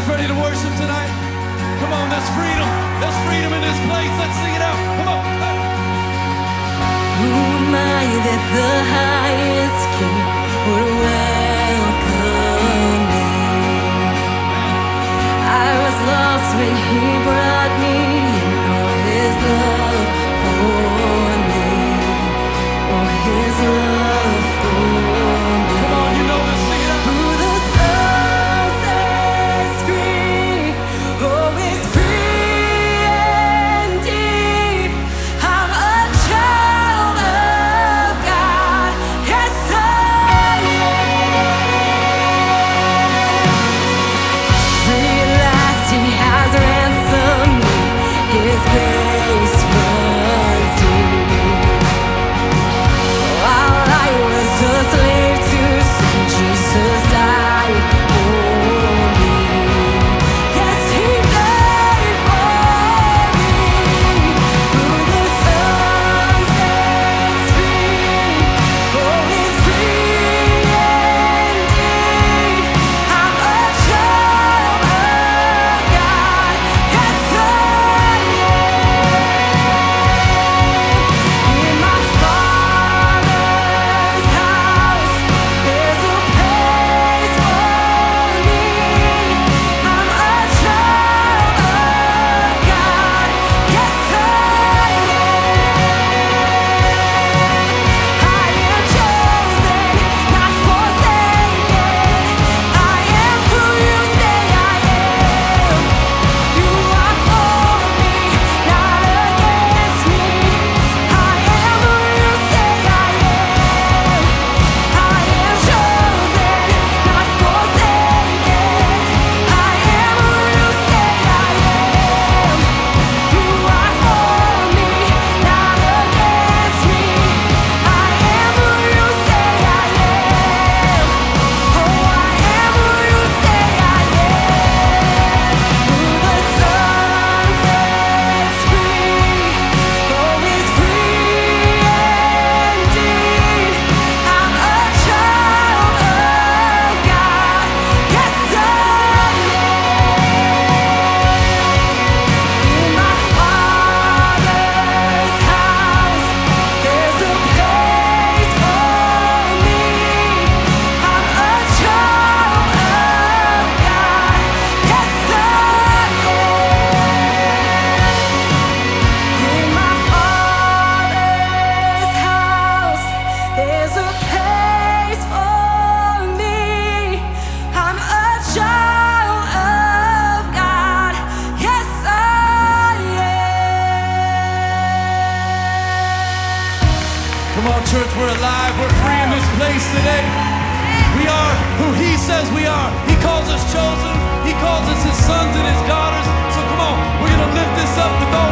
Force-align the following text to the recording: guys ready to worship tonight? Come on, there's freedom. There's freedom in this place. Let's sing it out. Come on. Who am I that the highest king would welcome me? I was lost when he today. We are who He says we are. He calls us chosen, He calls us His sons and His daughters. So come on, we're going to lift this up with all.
guys 0.00 0.08
ready 0.08 0.26
to 0.26 0.34
worship 0.40 0.72
tonight? 0.76 1.12
Come 1.80 1.92
on, 1.92 2.08
there's 2.08 2.30
freedom. 2.32 2.68
There's 3.00 3.18
freedom 3.26 3.52
in 3.52 3.60
this 3.60 3.80
place. 3.88 4.12
Let's 4.20 4.36
sing 4.40 4.54
it 4.54 4.62
out. 4.62 4.78
Come 4.96 5.08
on. 5.08 5.24
Who 7.20 7.28
am 7.28 7.74
I 7.74 8.04
that 8.26 8.42
the 8.56 8.72
highest 8.96 9.84
king 9.96 10.20
would 10.66 10.88
welcome 11.04 12.20
me? 13.12 13.28
I 15.44 15.68
was 15.84 15.96
lost 16.08 16.50
when 16.56 16.74
he 16.88 17.19
today. 189.96 190.24
We 191.16 191.24
are 191.24 191.52
who 191.80 191.88
He 191.96 192.16
says 192.16 192.44
we 192.52 192.66
are. 192.66 192.90
He 193.08 193.16
calls 193.24 193.48
us 193.48 193.62
chosen, 193.72 194.14
He 194.44 194.52
calls 194.60 194.86
us 194.92 195.00
His 195.04 195.18
sons 195.24 195.52
and 195.56 195.66
His 195.66 195.82
daughters. 195.88 196.26
So 196.54 196.60
come 196.70 196.80
on, 196.80 196.96
we're 197.20 197.32
going 197.32 197.46
to 197.48 197.52
lift 197.56 197.72
this 197.80 197.94
up 197.96 198.12
with 198.20 198.34
all. 198.34 198.49